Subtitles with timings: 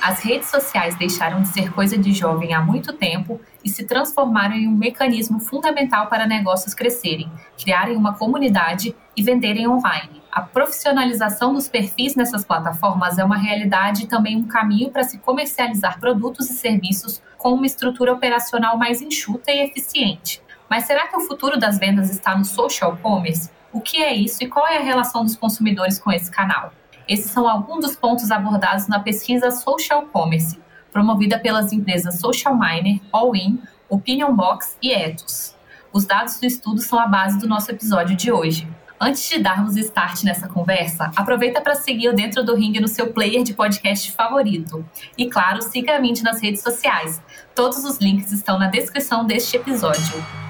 [0.00, 4.54] As redes sociais deixaram de ser coisa de jovem há muito tempo e se transformaram
[4.54, 7.30] em um mecanismo fundamental para negócios crescerem,
[7.62, 10.22] criarem uma comunidade e venderem online.
[10.32, 15.18] A profissionalização dos perfis nessas plataformas é uma realidade e também um caminho para se
[15.18, 20.40] comercializar produtos e serviços com uma estrutura operacional mais enxuta e eficiente.
[20.68, 23.50] Mas será que o futuro das vendas está no social commerce?
[23.70, 26.72] O que é isso e qual é a relação dos consumidores com esse canal?
[27.10, 30.56] Esses são alguns dos pontos abordados na pesquisa Social Commerce,
[30.92, 35.56] promovida pelas empresas Social Miner, Allin, Opinion Box e Ethos.
[35.92, 38.68] Os dados do estudo são a base do nosso episódio de hoje.
[39.00, 43.12] Antes de darmos start nessa conversa, aproveita para seguir o Dentro do Ring no seu
[43.12, 44.84] player de podcast favorito.
[45.18, 47.20] E claro, siga a Mint nas redes sociais.
[47.56, 50.49] Todos os links estão na descrição deste episódio.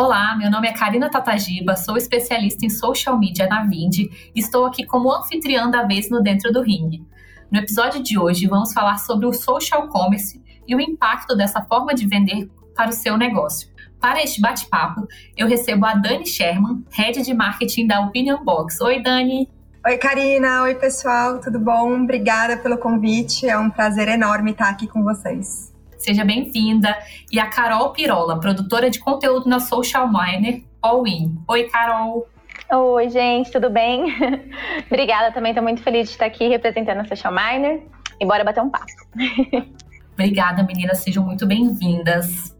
[0.00, 4.64] Olá, meu nome é Karina Tatagiba, sou especialista em social media na Vind e estou
[4.64, 7.06] aqui como anfitriã da vez no Dentro do Ring.
[7.50, 11.94] No episódio de hoje, vamos falar sobre o social commerce e o impacto dessa forma
[11.94, 13.68] de vender para o seu negócio.
[14.00, 18.80] Para este bate-papo, eu recebo a Dani Sherman, Head de Marketing da Opinion Box.
[18.80, 19.50] Oi, Dani!
[19.86, 20.62] Oi, Karina!
[20.62, 21.40] Oi, pessoal!
[21.40, 22.04] Tudo bom?
[22.04, 23.46] Obrigada pelo convite.
[23.46, 25.69] É um prazer enorme estar aqui com vocês
[26.00, 26.96] seja bem-vinda.
[27.30, 31.38] E a Carol Pirola, produtora de conteúdo na Social Miner All In.
[31.46, 32.26] Oi, Carol.
[32.72, 34.04] Oi, gente, tudo bem?
[34.86, 37.82] Obrigada também, estou muito feliz de estar aqui representando a Social Miner
[38.20, 38.86] e bora bater um papo.
[40.14, 42.56] Obrigada, meninas, sejam muito bem-vindas.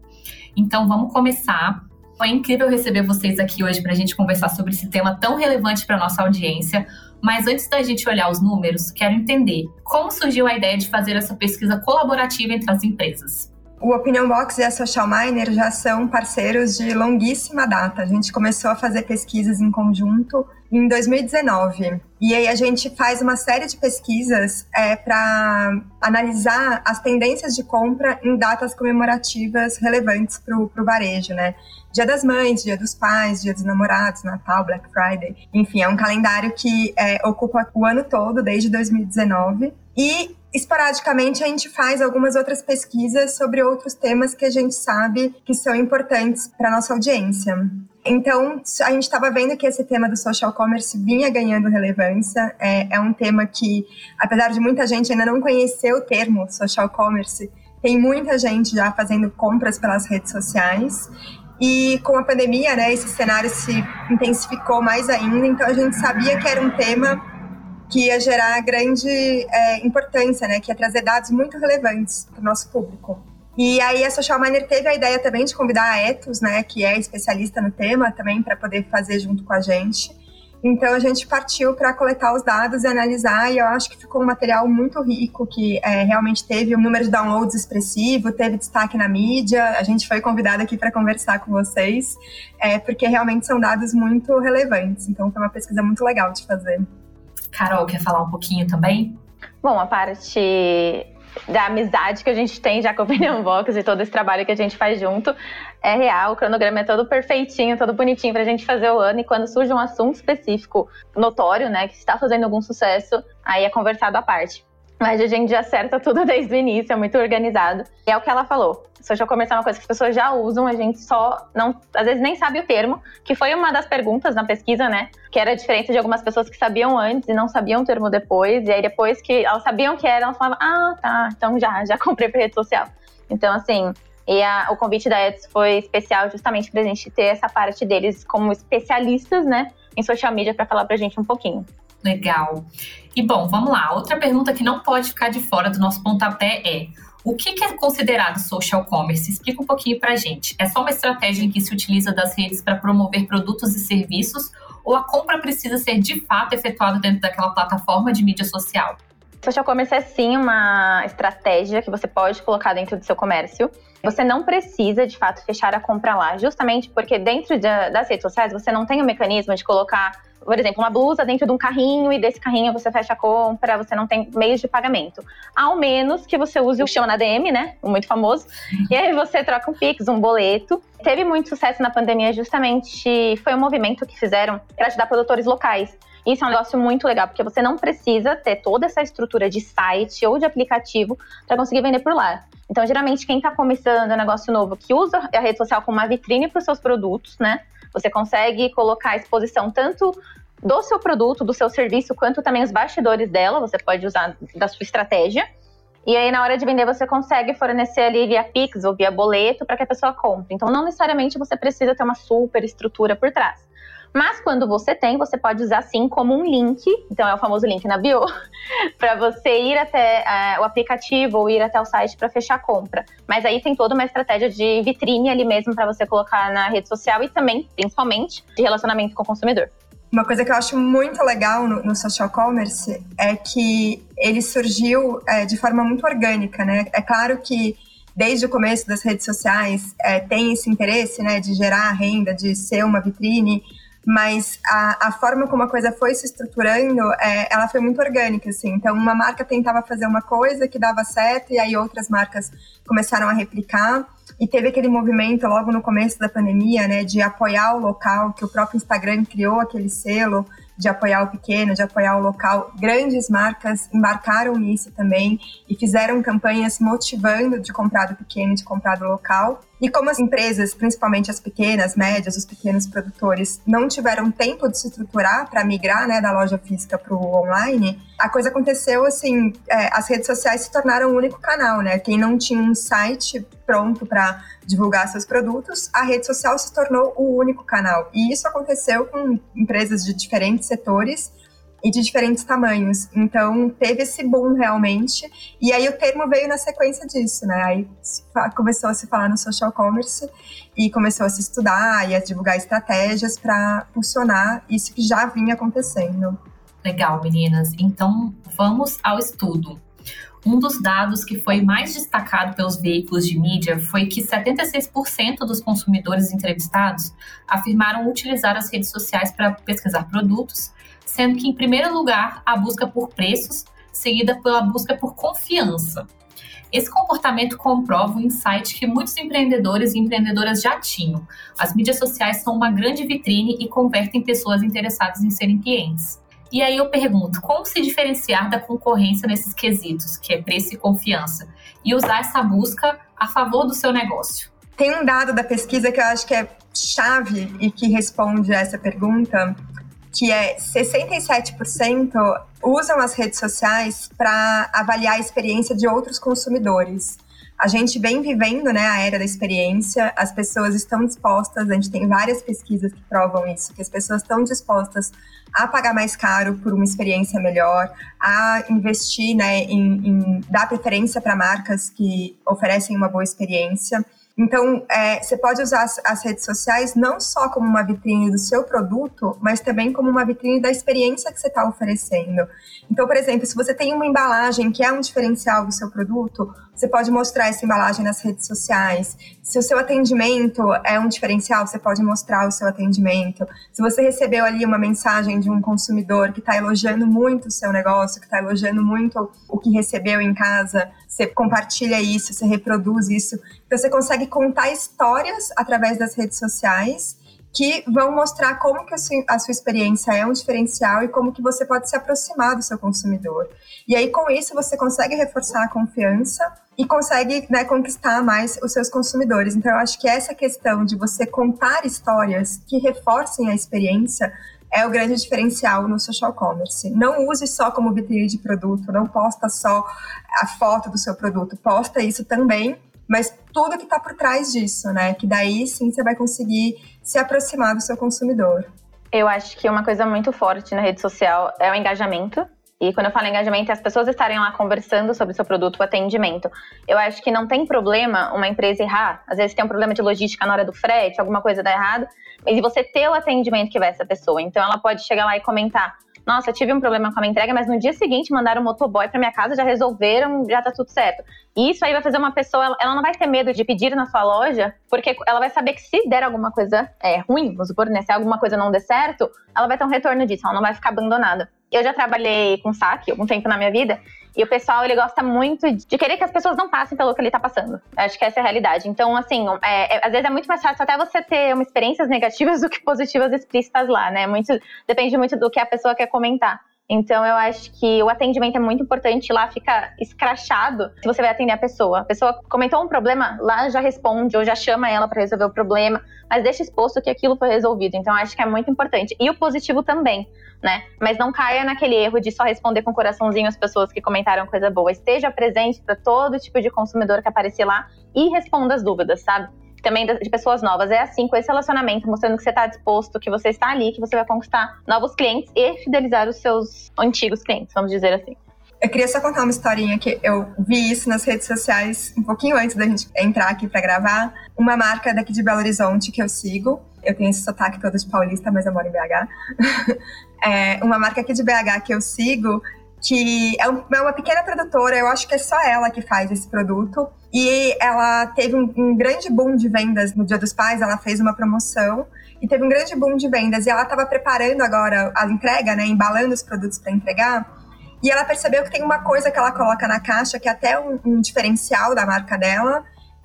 [0.55, 1.83] Então, vamos começar.
[2.17, 5.85] Foi incrível receber vocês aqui hoje para a gente conversar sobre esse tema tão relevante
[5.85, 6.85] para nossa audiência.
[7.21, 11.15] Mas antes da gente olhar os números, quero entender como surgiu a ideia de fazer
[11.15, 13.51] essa pesquisa colaborativa entre as empresas.
[13.79, 18.03] O Opinion Box e a Social Miner já são parceiros de longuíssima data.
[18.03, 22.01] A gente começou a fazer pesquisas em conjunto em 2019.
[22.19, 27.63] E aí a gente faz uma série de pesquisas é, para analisar as tendências de
[27.63, 31.55] compra em datas comemorativas relevantes para o varejo, né?
[31.91, 35.35] Dia das Mães, Dia dos Pais, Dia dos Namorados, Natal, Black Friday.
[35.53, 39.73] Enfim, é um calendário que é, ocupa o ano todo, desde 2019.
[39.97, 45.35] E esporadicamente a gente faz algumas outras pesquisas sobre outros temas que a gente sabe
[45.43, 47.57] que são importantes para nossa audiência.
[48.03, 52.55] Então, a gente estava vendo que esse tema do social commerce vinha ganhando relevância.
[52.59, 53.85] É, é, um tema que,
[54.19, 57.51] apesar de muita gente ainda não conhecer o termo social commerce,
[57.81, 61.09] tem muita gente já fazendo compras pelas redes sociais.
[61.59, 63.71] E com a pandemia, né, esse cenário se
[64.09, 67.21] intensificou mais ainda, então a gente sabia que era um tema
[67.87, 72.43] que ia gerar grande é, importância, né, que ia trazer dados muito relevantes para o
[72.43, 73.30] nosso público.
[73.63, 76.83] E aí a Social Miner teve a ideia também de convidar a Ethos, né, que
[76.83, 80.09] é especialista no tema também, para poder fazer junto com a gente.
[80.63, 84.23] Então a gente partiu para coletar os dados e analisar, e eu acho que ficou
[84.23, 88.97] um material muito rico, que é, realmente teve um número de downloads expressivo, teve destaque
[88.97, 89.77] na mídia.
[89.77, 92.15] A gente foi convidado aqui para conversar com vocês,
[92.59, 95.07] é, porque realmente são dados muito relevantes.
[95.07, 96.81] Então foi uma pesquisa muito legal de fazer.
[97.51, 99.15] Carol, quer falar um pouquinho também?
[99.61, 101.05] Bom, a parte
[101.47, 104.45] da amizade que a gente tem já com o Opinion Box e todo esse trabalho
[104.45, 105.35] que a gente faz junto
[105.81, 106.33] é real.
[106.33, 109.19] O cronograma é todo perfeitinho, todo bonitinho pra gente fazer o ano.
[109.19, 113.69] E quando surge um assunto específico, notório, né, que está fazendo algum sucesso, aí é
[113.69, 114.65] conversado à parte.
[115.01, 117.83] Mas a gente já acerta tudo desde o início, é muito organizado.
[118.05, 118.85] E é o que ela falou.
[119.01, 122.05] Social commerce é uma coisa que as pessoas já usam, a gente só não, às
[122.05, 125.09] vezes nem sabe o termo, que foi uma das perguntas na pesquisa, né?
[125.31, 128.67] Que era diferente de algumas pessoas que sabiam antes e não sabiam o termo depois.
[128.67, 131.97] E aí depois que elas sabiam que era, elas falavam, ah, tá, então já, já
[131.99, 132.85] comprei pra rede social.
[133.27, 133.91] Então, assim,
[134.27, 138.23] e a, o convite da Eds foi especial justamente pra gente ter essa parte deles
[138.23, 139.71] como especialistas, né?
[139.97, 141.65] Em social media para falar pra gente um pouquinho.
[142.03, 142.65] Legal.
[143.15, 143.93] E bom, vamos lá.
[143.93, 146.87] Outra pergunta que não pode ficar de fora do nosso pontapé é:
[147.23, 149.29] o que é considerado social commerce?
[149.29, 150.55] Explica um pouquinho para gente.
[150.57, 154.51] É só uma estratégia em que se utiliza das redes para promover produtos e serviços
[154.83, 158.97] ou a compra precisa ser de fato efetuada dentro daquela plataforma de mídia social?
[159.43, 163.71] Social commerce é sim uma estratégia que você pode colocar dentro do seu comércio.
[164.03, 168.21] Você não precisa, de fato, fechar a compra lá, justamente porque dentro de, das redes
[168.21, 170.11] sociais você não tem o mecanismo de colocar
[170.43, 173.77] por exemplo, uma blusa dentro de um carrinho e desse carrinho você fecha a compra,
[173.77, 175.23] você não tem meios de pagamento.
[175.55, 177.75] Ao menos que você use o chama na DM, né?
[177.81, 178.47] O muito famoso.
[178.89, 180.81] E aí você troca um Pix, um boleto.
[181.03, 185.95] Teve muito sucesso na pandemia, justamente foi um movimento que fizeram para ajudar produtores locais.
[186.25, 189.59] Isso é um negócio muito legal, porque você não precisa ter toda essa estrutura de
[189.59, 192.43] site ou de aplicativo para conseguir vender por lá.
[192.69, 196.07] Então, geralmente, quem está começando um negócio novo, que usa a rede social como uma
[196.07, 197.61] vitrine para os seus produtos, né?
[197.93, 200.15] Você consegue colocar a exposição tanto
[200.63, 204.67] do seu produto, do seu serviço, quanto também os bastidores dela, você pode usar da
[204.67, 205.49] sua estratégia.
[206.05, 209.65] E aí, na hora de vender, você consegue fornecer ali via Pix ou via boleto
[209.65, 210.55] para que a pessoa compre.
[210.55, 213.59] Então, não necessariamente você precisa ter uma super estrutura por trás.
[214.13, 217.65] Mas quando você tem, você pode usar sim como um link, então é o famoso
[217.65, 218.21] link na bio,
[218.99, 220.23] para você ir até
[220.57, 223.05] uh, o aplicativo ou ir até o site para fechar a compra.
[223.27, 226.89] Mas aí tem toda uma estratégia de vitrine ali mesmo para você colocar na rede
[226.89, 229.69] social e também, principalmente, de relacionamento com o consumidor.
[230.11, 235.21] Uma coisa que eu acho muito legal no, no social commerce é que ele surgiu
[235.25, 236.85] é, de forma muito orgânica, né?
[236.93, 237.77] É claro que
[238.13, 242.53] desde o começo das redes sociais é, tem esse interesse, né, de gerar renda, de
[242.55, 243.63] ser uma vitrine,
[244.05, 248.49] mas a, a forma como a coisa foi se estruturando, é, ela foi muito orgânica,
[248.49, 248.69] assim.
[248.69, 252.51] Então, uma marca tentava fazer uma coisa que dava certo, e aí outras marcas
[252.87, 254.07] começaram a replicar.
[254.39, 258.43] E teve aquele movimento logo no começo da pandemia, né, de apoiar o local, que
[258.43, 262.71] o próprio Instagram criou aquele selo de apoiar o pequeno, de apoiar o local.
[262.79, 265.39] Grandes marcas embarcaram nisso também
[265.69, 269.61] e fizeram campanhas motivando de comprar do pequeno, de comprar do local.
[269.81, 274.77] E como as empresas, principalmente as pequenas, médias, os pequenos produtores, não tiveram tempo de
[274.77, 279.51] se estruturar para migrar né, da loja física para o online, a coisa aconteceu assim:
[279.67, 281.97] é, as redes sociais se tornaram o único canal, né?
[281.97, 287.13] Quem não tinha um site pronto para divulgar seus produtos, a rede social se tornou
[287.17, 288.09] o único canal.
[288.13, 291.31] E isso aconteceu com empresas de diferentes setores
[291.83, 293.07] e de diferentes tamanhos.
[293.15, 295.29] Então, teve esse boom realmente.
[295.59, 297.63] E aí o termo veio na sequência disso, né?
[297.63, 297.87] Aí
[298.55, 300.29] começou a se falar no social commerce
[300.77, 305.53] e começou a se estudar e a divulgar estratégias para funcionar isso que já vinha
[305.53, 306.37] acontecendo.
[306.83, 307.73] Legal, meninas.
[307.79, 309.79] Então, vamos ao estudo.
[310.43, 315.61] Um dos dados que foi mais destacado pelos veículos de mídia foi que 76% dos
[315.61, 317.13] consumidores entrevistados
[317.47, 320.71] afirmaram utilizar as redes sociais para pesquisar produtos,
[321.05, 326.07] sendo que, em primeiro lugar, a busca por preços, seguida pela busca por confiança.
[326.71, 331.27] Esse comportamento comprova o insight que muitos empreendedores e empreendedoras já tinham.
[331.59, 336.21] As mídias sociais são uma grande vitrine e convertem pessoas interessadas em serem clientes.
[336.49, 340.77] E aí eu pergunto, como se diferenciar da concorrência nesses quesitos, que é preço e
[340.77, 341.47] confiança,
[341.83, 344.49] e usar essa busca a favor do seu negócio?
[344.75, 348.59] Tem um dado da pesquisa que eu acho que é chave e que responde a
[348.59, 349.55] essa pergunta,
[350.11, 352.11] que é 67%
[352.63, 357.17] usam as redes sociais para avaliar a experiência de outros consumidores.
[357.57, 361.91] A gente vem vivendo né, a era da experiência, as pessoas estão dispostas, a gente
[361.91, 365.11] tem várias pesquisas que provam isso, que as pessoas estão dispostas
[365.53, 371.21] a pagar mais caro por uma experiência melhor, a investir né, em, em dar preferência
[371.21, 374.03] para marcas que oferecem uma boa experiência.
[374.41, 378.39] Então, é, você pode usar as, as, redes sociais não só como uma vitrine do
[378.39, 382.47] seu produto, mas também como uma vitrine da experiência que você está oferecendo.
[382.89, 386.51] Então, por exemplo, se você tem uma embalagem que é um diferencial do seu produto,
[386.73, 389.17] você pode mostrar essa embalagem nas redes sociais.
[389.43, 393.45] Se o seu atendimento é um diferencial, você pode mostrar o seu atendimento.
[393.71, 397.71] Se você recebeu ali uma mensagem de um consumidor que está elogiando muito o seu
[397.71, 403.09] negócio, que está elogiando muito o que recebeu em casa, você compartilha isso, você reproduz
[403.09, 403.39] isso.
[403.67, 407.20] Então, você consegue contar histórias através das redes sociais
[407.53, 411.33] que vão mostrar como que a sua, a sua, experiência é um diferencial e como
[411.33, 413.49] que você pode se aproximar do seu consumidor.
[413.87, 418.71] E aí, com isso, você consegue reforçar a confiança e consegue né, conquistar mais os
[418.71, 419.55] seus consumidores.
[419.55, 424.31] Então, eu acho que essa questão de você contar histórias que reforcem a experiência
[424.71, 426.89] é o grande diferencial no social commerce.
[426.89, 429.85] Não use só como vitrine de produto, não posta só
[430.41, 432.77] a foto do seu produto, posta isso também,
[433.07, 435.13] mas tudo que está por trás disso, né?
[435.13, 438.65] Que daí sim você vai conseguir se aproximar do seu consumidor.
[439.11, 442.45] Eu acho que uma coisa muito forte na rede social é o engajamento.
[442.79, 445.77] E quando eu falo engajamento, é as pessoas estarem lá conversando sobre o seu produto,
[445.77, 446.49] o atendimento.
[446.87, 449.23] Eu acho que não tem problema uma empresa errar.
[449.27, 452.07] Às vezes tem um problema de logística na hora do frete, alguma coisa dá errado.
[452.43, 454.41] Mas você ter o atendimento que vai essa pessoa.
[454.41, 457.53] Então ela pode chegar lá e comentar: nossa, tive um problema com a minha entrega,
[457.53, 460.89] mas no dia seguinte mandaram um motoboy para minha casa, já resolveram, já tá tudo
[460.89, 461.23] certo.
[461.55, 464.05] E isso aí vai fazer uma pessoa, ela não vai ter medo de pedir na
[464.05, 467.87] sua loja, porque ela vai saber que se der alguma coisa é, ruim, vamos supor,
[467.87, 470.61] né, se alguma coisa não der certo, ela vai ter um retorno disso, ela não
[470.61, 471.49] vai ficar abandonada.
[471.71, 473.99] Eu já trabalhei com saque algum tempo na minha vida,
[474.35, 477.21] e o pessoal, ele gosta muito de querer que as pessoas não passem pelo que
[477.21, 477.81] ele tá passando.
[477.97, 478.87] Acho que essa é a realidade.
[478.87, 482.07] Então, assim, é, é, às vezes é muito mais fácil até você ter uma experiências
[482.07, 484.27] negativas do que positivas explícitas lá, né?
[484.27, 484.57] Muito,
[484.87, 486.61] depende muito do que a pessoa quer comentar.
[486.93, 489.31] Então, eu acho que o atendimento é muito importante.
[489.31, 492.01] Lá fica escrachado se você vai atender a pessoa.
[492.01, 495.49] A pessoa comentou um problema, lá já responde ou já chama ela para resolver o
[495.49, 497.95] problema, mas deixa exposto que aquilo foi resolvido.
[497.95, 499.15] Então, eu acho que é muito importante.
[499.17, 500.27] E o positivo também
[500.61, 500.83] né?
[500.99, 504.69] Mas não caia naquele erro de só responder com coraçãozinho as pessoas que comentaram coisa
[504.69, 504.91] boa.
[504.91, 509.49] Esteja presente para todo tipo de consumidor que aparecer lá e responda as dúvidas, sabe?
[509.81, 510.91] Também de pessoas novas.
[510.91, 513.99] É assim, com esse relacionamento, mostrando que você está disposto, que você está ali, que
[513.99, 518.35] você vai conquistar novos clientes e fidelizar os seus antigos clientes, vamos dizer assim.
[518.81, 522.57] Eu queria só contar uma historinha que eu vi isso nas redes sociais um pouquinho
[522.57, 524.33] antes da gente entrar aqui para gravar.
[524.57, 526.81] Uma marca daqui de Belo Horizonte que eu sigo.
[527.03, 529.27] Eu tenho esse sotaque todo de paulista, mas eu moro em BH.
[530.43, 532.63] é uma marca aqui de BH que eu sigo,
[533.01, 536.47] que é, é uma pequena produtora, eu acho que é só ela que faz esse
[536.47, 537.07] produto.
[537.33, 541.19] E ela teve um, um, grande boom de vendas no Dia dos Pais, ela fez
[541.19, 542.05] uma promoção
[542.41, 543.65] e teve um grande boom de vendas.
[543.65, 547.59] E ela estava preparando agora a entrega, né, embalando os produtos para entregar.
[548.03, 550.79] E ela percebeu que tem uma coisa que ela coloca na caixa, que é até
[550.79, 552.83] um, um diferencial da marca dela,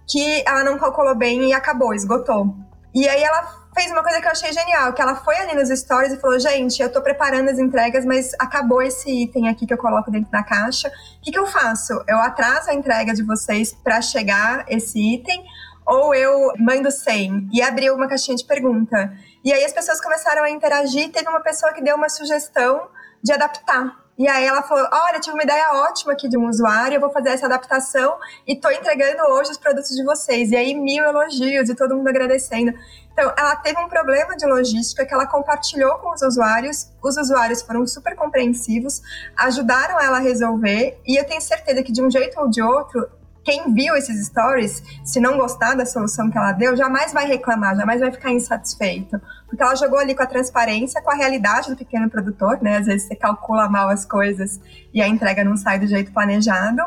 [0.09, 2.55] que ela não calculou bem e acabou, esgotou.
[2.95, 5.69] E aí ela fez uma coisa que eu achei genial, que ela foi ali nos
[5.69, 9.75] stories e falou, gente, eu tô preparando as entregas, mas acabou esse item aqui que
[9.75, 10.89] eu coloco dentro da caixa.
[10.89, 11.93] O que, que eu faço?
[12.09, 15.45] Eu atraso a entrega de vocês para chegar esse item
[15.87, 17.47] ou eu mando sem?
[17.53, 19.13] E abriu uma caixinha de pergunta.
[19.45, 22.89] E aí as pessoas começaram a interagir, teve uma pessoa que deu uma sugestão
[23.23, 24.07] de adaptar.
[24.19, 27.11] E aí ela falou: Olha, tive uma ideia ótima aqui de um usuário, eu vou
[27.11, 28.17] fazer essa adaptação
[28.47, 30.51] e tô entregando hoje os produtos de vocês.
[30.51, 32.73] E aí, mil elogios e todo mundo agradecendo.
[33.17, 36.93] Então, ela teve um problema de logística que ela compartilhou com os usuários.
[37.03, 39.01] Os usuários foram super compreensivos,
[39.35, 41.01] ajudaram ela a resolver.
[41.07, 43.09] E eu tenho certeza que, de um jeito ou de outro,
[43.43, 47.75] quem viu esses stories, se não gostar da solução que ela deu, jamais vai reclamar,
[47.75, 49.19] jamais vai ficar insatisfeito.
[49.47, 52.77] Porque ela jogou ali com a transparência, com a realidade do pequeno produtor, né?
[52.77, 54.61] Às vezes você calcula mal as coisas
[54.93, 56.83] e a entrega não sai do jeito planejado.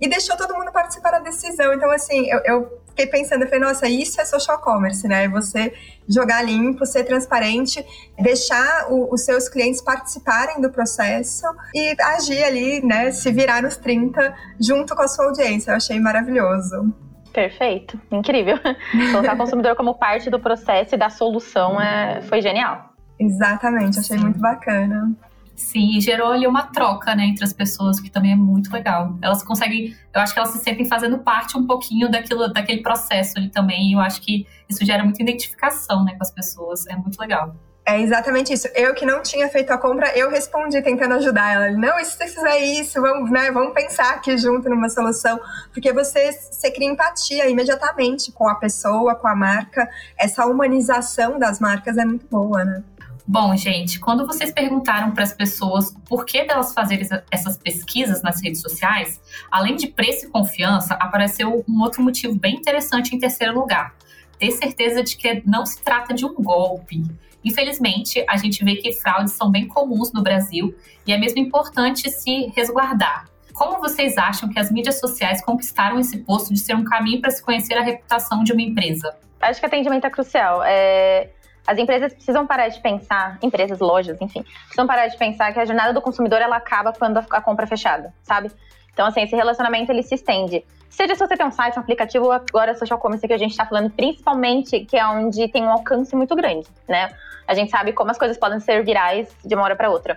[0.00, 1.74] E deixou todo mundo participar da decisão.
[1.74, 5.28] Então, assim, eu, eu fiquei pensando, eu falei, nossa, isso é social commerce, né?
[5.28, 5.72] Você
[6.08, 7.84] jogar limpo, ser transparente,
[8.18, 13.10] deixar o, os seus clientes participarem do processo e agir ali, né?
[13.10, 15.70] Se virar nos 30 junto com a sua audiência.
[15.70, 16.94] Eu achei maravilhoso.
[17.32, 18.58] Perfeito, incrível.
[19.12, 22.92] Colocar o consumidor como parte do processo e da solução é, foi genial.
[23.18, 25.12] Exatamente, achei muito bacana.
[25.54, 29.16] Sim, e gerou ali uma troca, né, entre as pessoas, que também é muito legal.
[29.20, 33.38] Elas conseguem, eu acho que elas se sentem fazendo parte um pouquinho daquilo, daquele processo
[33.38, 36.96] ali também, e eu acho que isso gera muita identificação, né, com as pessoas, é
[36.96, 37.54] muito legal.
[37.84, 38.68] É exatamente isso.
[38.76, 41.70] Eu que não tinha feito a compra, eu respondi tentando ajudar ela.
[41.72, 45.40] Não, e se você fizer isso, vamos, né, vamos pensar aqui junto numa solução.
[45.72, 49.90] Porque você, você cria empatia imediatamente com a pessoa, com a marca.
[50.16, 52.84] Essa humanização das marcas é muito boa, né?
[53.26, 58.42] Bom, gente, quando vocês perguntaram para as pessoas por que delas fazerem essas pesquisas nas
[58.42, 63.54] redes sociais, além de preço e confiança, apareceu um outro motivo bem interessante em terceiro
[63.54, 63.94] lugar:
[64.38, 67.02] ter certeza de que não se trata de um golpe.
[67.44, 70.74] Infelizmente, a gente vê que fraudes são bem comuns no Brasil
[71.06, 73.28] e é mesmo importante se resguardar.
[73.52, 77.30] Como vocês acham que as mídias sociais conquistaram esse posto de ser um caminho para
[77.30, 79.14] se conhecer a reputação de uma empresa?
[79.40, 80.62] Acho que atendimento é crucial.
[80.64, 81.30] É
[81.66, 85.64] as empresas precisam parar de pensar, empresas, lojas, enfim, precisam parar de pensar que a
[85.64, 88.50] jornada do consumidor ela acaba quando a compra é fechada, sabe?
[88.92, 90.64] Então, assim, esse relacionamento ele se estende.
[90.90, 93.64] Seja se você tem um site, um aplicativo, agora social commerce que a gente está
[93.64, 97.10] falando, principalmente que é onde tem um alcance muito grande, né?
[97.46, 100.16] A gente sabe como as coisas podem ser virais de uma hora para outra.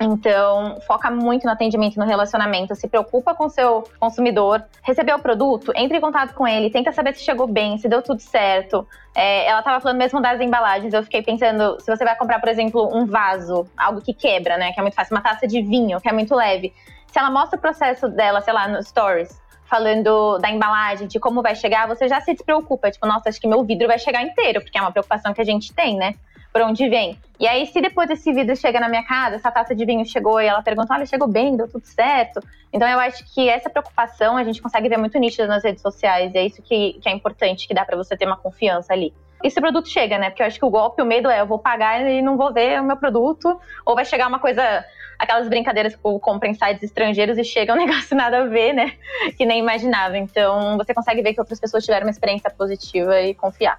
[0.00, 5.72] Então, foca muito no atendimento, no relacionamento, se preocupa com seu consumidor, recebeu o produto,
[5.74, 8.86] entre em contato com ele, tenta saber se chegou bem, se deu tudo certo.
[9.12, 12.48] É, ela estava falando mesmo das embalagens, eu fiquei pensando, se você vai comprar, por
[12.48, 16.00] exemplo, um vaso, algo que quebra, né, que é muito fácil, uma taça de vinho,
[16.00, 16.72] que é muito leve.
[17.08, 19.36] Se ela mostra o processo dela, sei lá, no stories,
[19.68, 22.90] falando da embalagem, de como vai chegar, você já se despreocupa.
[22.90, 25.44] Tipo, nossa, acho que meu vidro vai chegar inteiro, porque é uma preocupação que a
[25.44, 26.14] gente tem, né?
[26.52, 27.18] Por onde vem.
[27.38, 30.40] E aí, se depois esse vidro chega na minha casa, essa taça de vinho chegou
[30.40, 32.40] e ela pergunta, olha, chegou bem, deu tudo certo.
[32.72, 36.34] Então, eu acho que essa preocupação a gente consegue ver muito nítida nas redes sociais.
[36.34, 39.14] E é isso que, que é importante, que dá para você ter uma confiança ali.
[39.42, 40.30] e se o produto chega, né?
[40.30, 42.52] Porque eu acho que o golpe, o medo é eu vou pagar e não vou
[42.52, 44.84] ver o meu produto, ou vai chegar uma coisa,
[45.16, 48.94] aquelas brincadeiras que compra em sites estrangeiros e chega um negócio nada a ver, né?
[49.36, 50.18] Que nem imaginava.
[50.18, 53.78] Então você consegue ver que outras pessoas tiveram uma experiência positiva e confiar.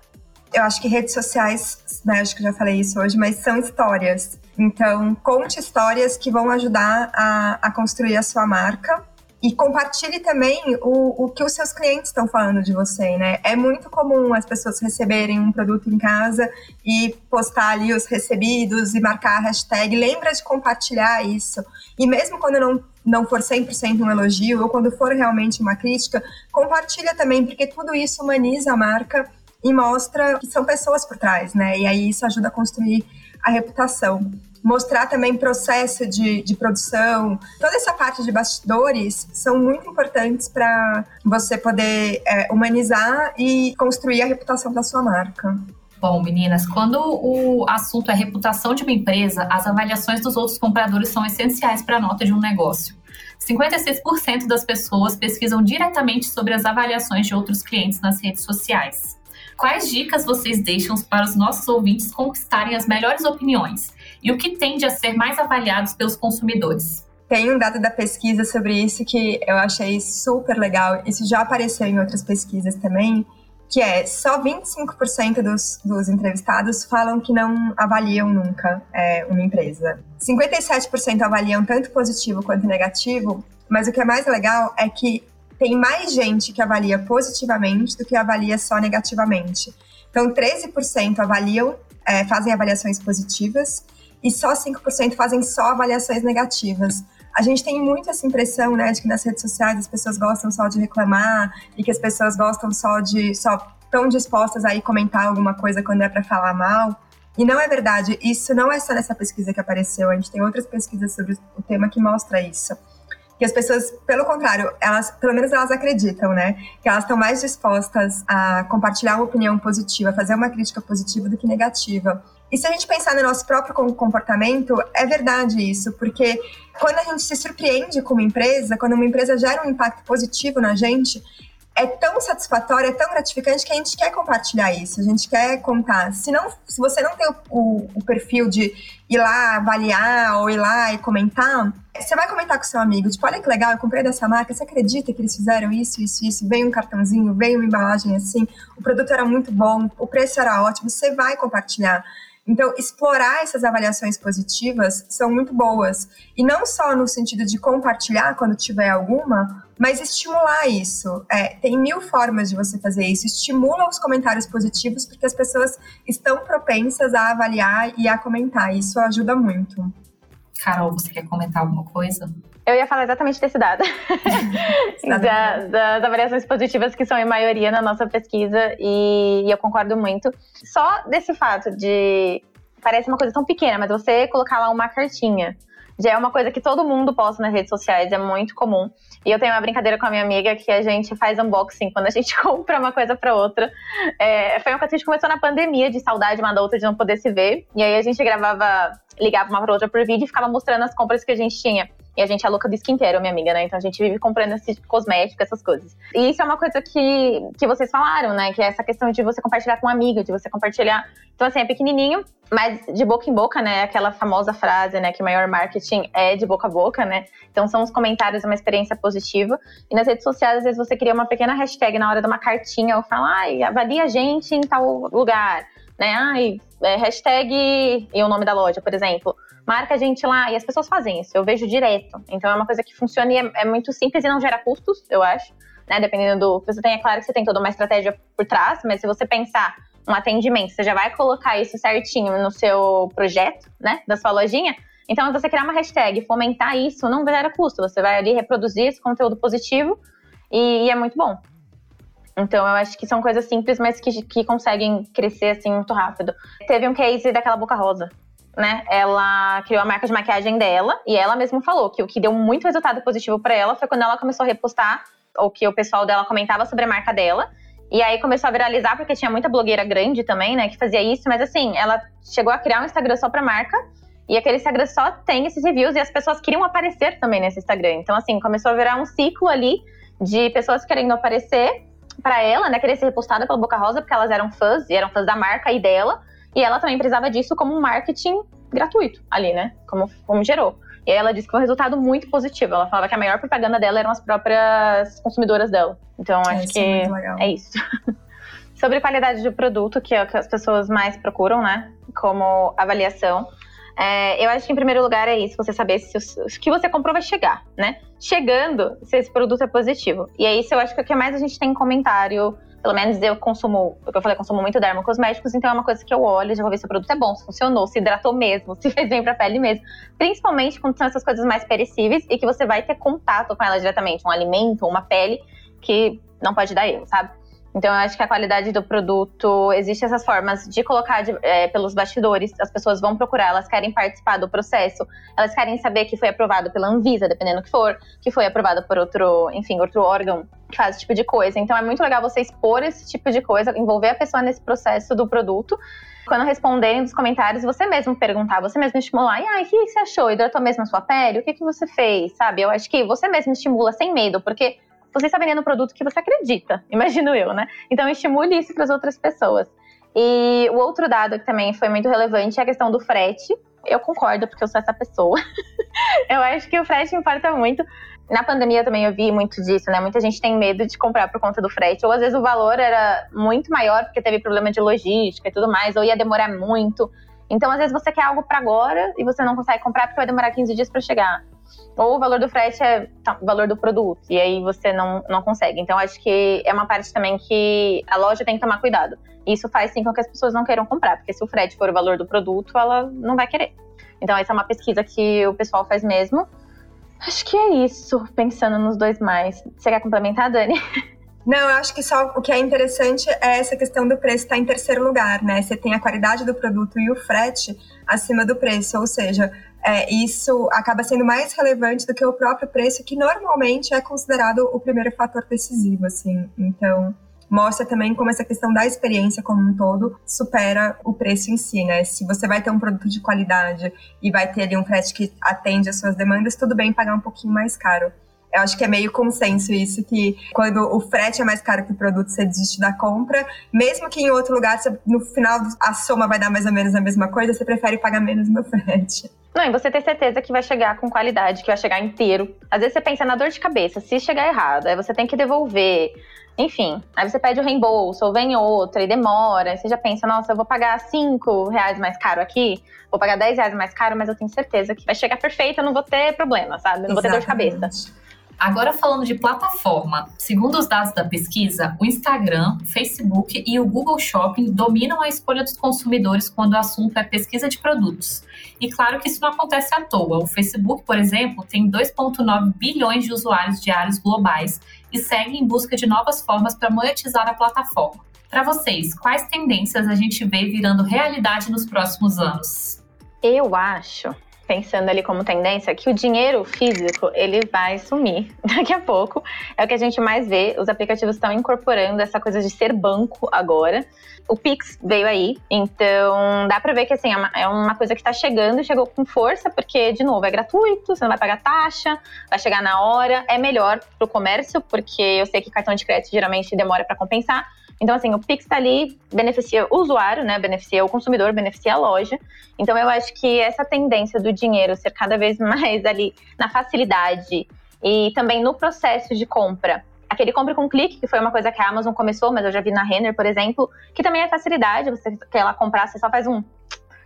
[0.60, 4.38] Eu acho que redes sociais, né, acho que já falei isso hoje, mas são histórias.
[4.58, 9.02] Então, conte histórias que vão ajudar a, a construir a sua marca
[9.42, 13.40] e compartilhe também o, o que os seus clientes estão falando de você, né?
[13.42, 16.52] É muito comum as pessoas receberem um produto em casa
[16.86, 19.96] e postar ali os recebidos e marcar a hashtag.
[19.96, 21.64] Lembra de compartilhar isso.
[21.98, 26.22] E mesmo quando não, não for 100% um elogio ou quando for realmente uma crítica,
[26.52, 29.32] compartilha também, porque tudo isso humaniza a marca
[29.64, 31.78] e mostra que são pessoas por trás, né?
[31.78, 33.06] E aí isso ajuda a construir
[33.44, 34.32] a reputação
[34.64, 37.40] mostrar também processo de, de produção.
[37.60, 44.22] Toda essa parte de bastidores são muito importantes para você poder é, humanizar e construir
[44.22, 45.58] a reputação da sua marca.
[46.02, 51.10] Bom, meninas, quando o assunto é reputação de uma empresa, as avaliações dos outros compradores
[51.10, 52.96] são essenciais para a nota de um negócio.
[53.46, 59.19] 56% das pessoas pesquisam diretamente sobre as avaliações de outros clientes nas redes sociais.
[59.60, 63.94] Quais dicas vocês deixam para os nossos ouvintes conquistarem as melhores opiniões?
[64.22, 67.06] e o que tende a ser mais avaliados pelos consumidores.
[67.28, 71.04] Tem um dado da pesquisa sobre isso que eu achei super legal.
[71.06, 73.26] Isso já apareceu em outras pesquisas também,
[73.70, 80.00] que é só 25% dos, dos entrevistados falam que não avaliam nunca é, uma empresa.
[80.20, 85.24] 57% avaliam tanto positivo quanto negativo, mas o que é mais legal é que
[85.60, 89.76] tem mais gente que avalia positivamente do que avalia só negativamente.
[90.10, 91.76] Então, 13% avaliam,
[92.08, 93.84] é, fazem avaliações positivas
[94.24, 97.04] e só 5% fazem só avaliações negativas.
[97.36, 100.50] A gente tem muito essa impressão, né, de que nas redes sociais as pessoas gostam
[100.50, 104.82] só de reclamar e que as pessoas gostam só de só estão dispostas a ir
[104.82, 106.96] comentar alguma coisa quando é para falar mal.
[107.38, 108.18] E não é verdade.
[108.22, 110.10] Isso não é só nessa pesquisa que apareceu.
[110.10, 112.78] A gente tem outras pesquisas sobre o tema que mostra isso.
[113.40, 116.58] Que as pessoas, pelo contrário, elas, pelo menos elas acreditam, né?
[116.84, 121.38] Que elas estão mais dispostas a compartilhar uma opinião positiva, fazer uma crítica positiva do
[121.38, 122.22] que negativa.
[122.52, 126.40] E se a gente pensar no nosso próprio comportamento, é verdade isso, porque
[126.80, 130.60] quando a gente se surpreende com uma empresa, quando uma empresa gera um impacto positivo
[130.60, 131.24] na gente,
[131.80, 135.62] é tão satisfatório, é tão gratificante que a gente quer compartilhar isso, a gente quer
[135.62, 136.12] contar.
[136.14, 138.74] Se, não, se você não tem o, o, o perfil de
[139.10, 143.26] ir lá avaliar ou ir lá e comentar, você vai comentar com seu amigo, tipo,
[143.26, 146.48] olha que legal, eu comprei dessa marca, você acredita que eles fizeram isso, isso, isso,
[146.48, 148.46] veio um cartãozinho, veio uma embalagem assim,
[148.78, 152.04] o produto era muito bom, o preço era ótimo, você vai compartilhar.
[152.46, 156.10] Então, explorar essas avaliações positivas são muito boas.
[156.36, 161.26] E não só no sentido de compartilhar quando tiver alguma, mas estimular isso.
[161.32, 163.26] É, tem mil formas de você fazer isso.
[163.26, 168.76] Estimula os comentários positivos, porque as pessoas estão propensas a avaliar e a comentar.
[168.76, 169.82] Isso ajuda muito.
[170.62, 172.30] Carol, você quer comentar alguma coisa?
[172.66, 173.82] Eu ia falar exatamente desse dado.
[175.08, 179.96] da, das avaliações positivas que são em maioria na nossa pesquisa e, e eu concordo
[179.96, 180.30] muito.
[180.66, 182.44] Só desse fato de.
[182.82, 185.58] Parece uma coisa tão pequena, mas você colocar lá uma cartinha
[186.00, 188.90] já é uma coisa que todo mundo posta nas redes sociais, é muito comum.
[189.26, 192.08] E eu tenho uma brincadeira com a minha amiga que a gente faz unboxing quando
[192.08, 193.70] a gente compra uma coisa para outra.
[194.18, 196.80] É, foi uma coisa que a gente começou na pandemia, de saudade uma da outra,
[196.80, 197.68] de não poder se ver.
[197.76, 200.96] E aí a gente gravava, ligava uma pra outra por vídeo e ficava mostrando as
[200.96, 201.90] compras que a gente tinha.
[202.20, 203.64] E a gente é louca do skincare, minha amiga, né?
[203.64, 205.96] Então a gente vive comprando esse cosmético, essas coisas.
[206.14, 208.52] E isso é uma coisa que, que vocês falaram, né?
[208.52, 211.10] Que é essa questão de você compartilhar com um amigo, de você compartilhar.
[211.34, 213.84] Então, assim, é pequenininho, mas de boca em boca, né?
[213.84, 215.14] Aquela famosa frase, né?
[215.14, 217.24] Que maior marketing é de boca a boca, né?
[217.50, 219.58] Então são os comentários, uma experiência positiva.
[219.90, 222.38] E nas redes sociais, às vezes você cria uma pequena hashtag na hora de uma
[222.38, 225.66] cartinha, ou fala, ai, avalia a gente em tal lugar,
[225.98, 226.16] né?
[226.16, 229.34] Ai, é, hashtag e o nome da loja, por exemplo
[229.70, 230.52] marca a gente lá.
[230.52, 232.20] E as pessoas fazem isso, eu vejo direto.
[232.28, 235.06] Então é uma coisa que funciona e é, é muito simples e não gera custos,
[235.12, 235.54] eu acho.
[235.88, 236.00] Né?
[236.00, 238.80] Dependendo do que você tem, é claro que você tem toda uma estratégia por trás,
[238.84, 239.76] mas se você pensar
[240.08, 244.02] um atendimento, você já vai colocar isso certinho no seu projeto, né?
[244.08, 244.76] Da sua lojinha.
[245.08, 247.82] Então, você criar uma hashtag, fomentar isso, não gera custo.
[247.84, 250.00] Você vai ali reproduzir esse conteúdo positivo
[250.52, 251.38] e, e é muito bom.
[252.36, 256.34] Então, eu acho que são coisas simples, mas que, que conseguem crescer assim muito rápido.
[256.68, 258.10] Teve um case daquela boca rosa,
[258.60, 258.84] né?
[258.90, 262.34] Ela criou a marca de maquiagem dela e ela mesma falou que o que deu
[262.34, 265.04] muito resultado positivo para ela foi quando ela começou a repostar
[265.38, 267.50] o que o pessoal dela comentava sobre a marca dela.
[267.90, 271.24] E aí começou a viralizar porque tinha muita blogueira grande também, né, que fazia isso,
[271.26, 273.78] mas assim, ela chegou a criar um Instagram só pra marca.
[274.28, 277.94] E aquele Instagram só tem esses reviews e as pessoas queriam aparecer também nesse Instagram.
[277.94, 279.82] Então, assim, começou a virar um ciclo ali
[280.22, 281.84] de pessoas querendo aparecer
[282.22, 285.10] para ela, né, querer ser repostada pela Boca Rosa, porque elas eram fãs, e eram
[285.10, 286.22] fãs da marca e dela,
[286.56, 290.80] e ela também precisava disso como um marketing gratuito ali, né, como, como gerou.
[291.06, 292.76] E ela disse que foi um resultado muito positivo.
[292.76, 295.98] Ela falava que a maior propaganda dela eram as próprias consumidoras dela.
[296.20, 297.10] Então, é, acho que é,
[297.40, 297.72] é isso.
[298.76, 303.48] Sobre qualidade do produto, que é o que as pessoas mais procuram, né, como avaliação.
[303.98, 306.70] É, eu acho que em primeiro lugar é isso, você saber se o, o, que
[306.70, 308.00] você comprou vai chegar, né?
[308.18, 310.30] Chegando, se esse produto é positivo.
[310.40, 312.94] E é isso, eu acho que o que mais a gente tem em comentário, pelo
[312.94, 316.24] menos eu consumo, porque eu falei, consumo muito dermocosméticos, então é uma coisa que eu
[316.24, 318.90] olho, já vou ver se o produto é bom, se funcionou, se hidratou mesmo, se
[318.90, 319.84] fez bem pra pele mesmo.
[320.18, 323.78] Principalmente quando são essas coisas mais perecíveis e que você vai ter contato com ela
[323.78, 325.40] diretamente, um alimento, uma pele
[325.82, 327.32] que não pode dar erro, sabe?
[327.76, 331.68] Então, eu acho que a qualidade do produto, existem essas formas de colocar de, é,
[331.68, 335.06] pelos bastidores, as pessoas vão procurar, elas querem participar do processo,
[335.38, 338.84] elas querem saber que foi aprovado pela Anvisa, dependendo do que for, que foi aprovado
[338.88, 341.60] por outro, enfim, outro órgão que faz esse tipo de coisa.
[341.60, 345.16] Então, é muito legal você expor esse tipo de coisa, envolver a pessoa nesse processo
[345.16, 345.78] do produto.
[346.28, 350.00] Quando responderem nos comentários, você mesmo perguntar, você mesmo estimular, e aí, o que você
[350.00, 350.30] achou?
[350.30, 351.40] Hidratou mesmo a sua pele?
[351.40, 352.34] O que, que você fez?
[352.34, 352.62] Sabe?
[352.62, 354.78] Eu acho que você mesmo estimula sem medo, porque
[355.14, 357.68] você está vendendo um produto que você acredita, imagino eu, né?
[357.90, 359.68] Então estimule isso para as outras pessoas.
[360.16, 363.56] E o outro dado que também foi muito relevante é a questão do frete.
[363.86, 365.40] Eu concordo, porque eu sou essa pessoa.
[366.30, 367.84] eu acho que o frete importa muito.
[368.30, 370.00] Na pandemia também eu vi muito disso, né?
[370.00, 372.78] Muita gente tem medo de comprar por conta do frete, ou às vezes o valor
[372.80, 377.10] era muito maior porque teve problema de logística e tudo mais, ou ia demorar muito.
[377.50, 380.28] Então, às vezes você quer algo para agora e você não consegue comprar porque vai
[380.28, 381.44] demorar 15 dias para chegar.
[381.98, 385.24] Ou o valor do frete é tá, o valor do produto, e aí você não,
[385.28, 385.82] não consegue.
[385.82, 389.18] Então, acho que é uma parte também que a loja tem que tomar cuidado.
[389.48, 391.90] Isso faz sim com que as pessoas não queiram comprar, porque se o frete for
[391.90, 393.74] o valor do produto, ela não vai querer.
[394.22, 396.48] Então, essa é uma pesquisa que o pessoal faz mesmo.
[397.20, 399.62] Acho que é isso, pensando nos dois mais.
[399.78, 400.76] Você quer complementar, Dani?
[401.46, 404.58] Não, eu acho que só o que é interessante é essa questão do preço estar
[404.58, 405.62] em terceiro lugar, né?
[405.62, 409.52] Você tem a qualidade do produto e o frete acima do preço, ou seja,
[409.84, 414.70] é, isso acaba sendo mais relevante do que o próprio preço, que normalmente é considerado
[414.72, 416.50] o primeiro fator decisivo, assim.
[416.58, 417.16] Então,
[417.50, 421.84] mostra também como essa questão da experiência como um todo supera o preço em si,
[421.84, 422.04] né?
[422.04, 425.34] Se você vai ter um produto de qualidade e vai ter ali um frete que
[425.42, 428.12] atende às suas demandas, tudo bem pagar um pouquinho mais caro.
[428.54, 431.92] Eu acho que é meio consenso isso, que quando o frete é mais caro que
[431.92, 433.46] o produto, você desiste da compra.
[433.72, 437.02] Mesmo que em outro lugar, no final a soma vai dar mais ou menos a
[437.02, 439.30] mesma coisa, você prefere pagar menos no frete.
[439.56, 442.56] Não, e você ter certeza que vai chegar com qualidade, que vai chegar inteiro.
[442.72, 445.36] Às vezes você pensa na dor de cabeça, se chegar errado, aí você tem que
[445.36, 446.12] devolver.
[446.60, 449.72] Enfim, aí você pede o reembolso, ou vem outra e demora.
[449.72, 453.38] Aí você já pensa, nossa, eu vou pagar 5 reais mais caro aqui, vou pagar
[453.38, 456.04] 10 reais mais caro, mas eu tenho certeza que vai chegar perfeito, eu não vou
[456.04, 457.08] ter problema, sabe?
[457.08, 457.14] não Exatamente.
[457.14, 458.14] vou ter dor de cabeça.
[458.60, 464.20] Agora falando de plataforma, segundo os dados da pesquisa, o Instagram, Facebook e o Google
[464.20, 468.44] Shopping dominam a escolha dos consumidores quando o assunto é pesquisa de produtos.
[468.80, 470.44] E claro que isso não acontece à toa.
[470.44, 474.80] O Facebook, por exemplo, tem 2,9 bilhões de usuários diários globais
[475.12, 478.24] e segue em busca de novas formas para monetizar a plataforma.
[478.50, 483.04] Para vocês, quais tendências a gente vê virando realidade nos próximos anos?
[483.44, 484.34] Eu acho
[484.70, 489.44] pensando ali como tendência, que o dinheiro físico ele vai sumir daqui a pouco.
[489.76, 490.76] É o que a gente mais vê.
[490.78, 494.06] Os aplicativos estão incorporando essa coisa de ser banco agora.
[494.48, 498.22] O Pix veio aí, então dá para ver que assim é uma, é coisa que
[498.22, 502.18] está chegando, chegou com força, porque de novo é gratuito, você não vai pagar taxa,
[502.48, 506.06] vai chegar na hora, é melhor para o comércio, porque eu sei que cartão de
[506.06, 507.68] crédito geralmente demora para compensar.
[508.02, 510.58] Então, assim, o Pix está ali, beneficia o usuário, né?
[510.58, 512.40] Beneficia o consumidor, beneficia a loja.
[512.78, 517.68] Então, eu acho que essa tendência do dinheiro ser cada vez mais ali na facilidade
[518.02, 520.04] e também no processo de compra.
[520.30, 522.80] Aquele compra com clique, que foi uma coisa que a Amazon começou, mas eu já
[522.80, 525.10] vi na Renner, por exemplo, que também é facilidade.
[525.10, 526.64] Você quer lá comprar, você só faz um.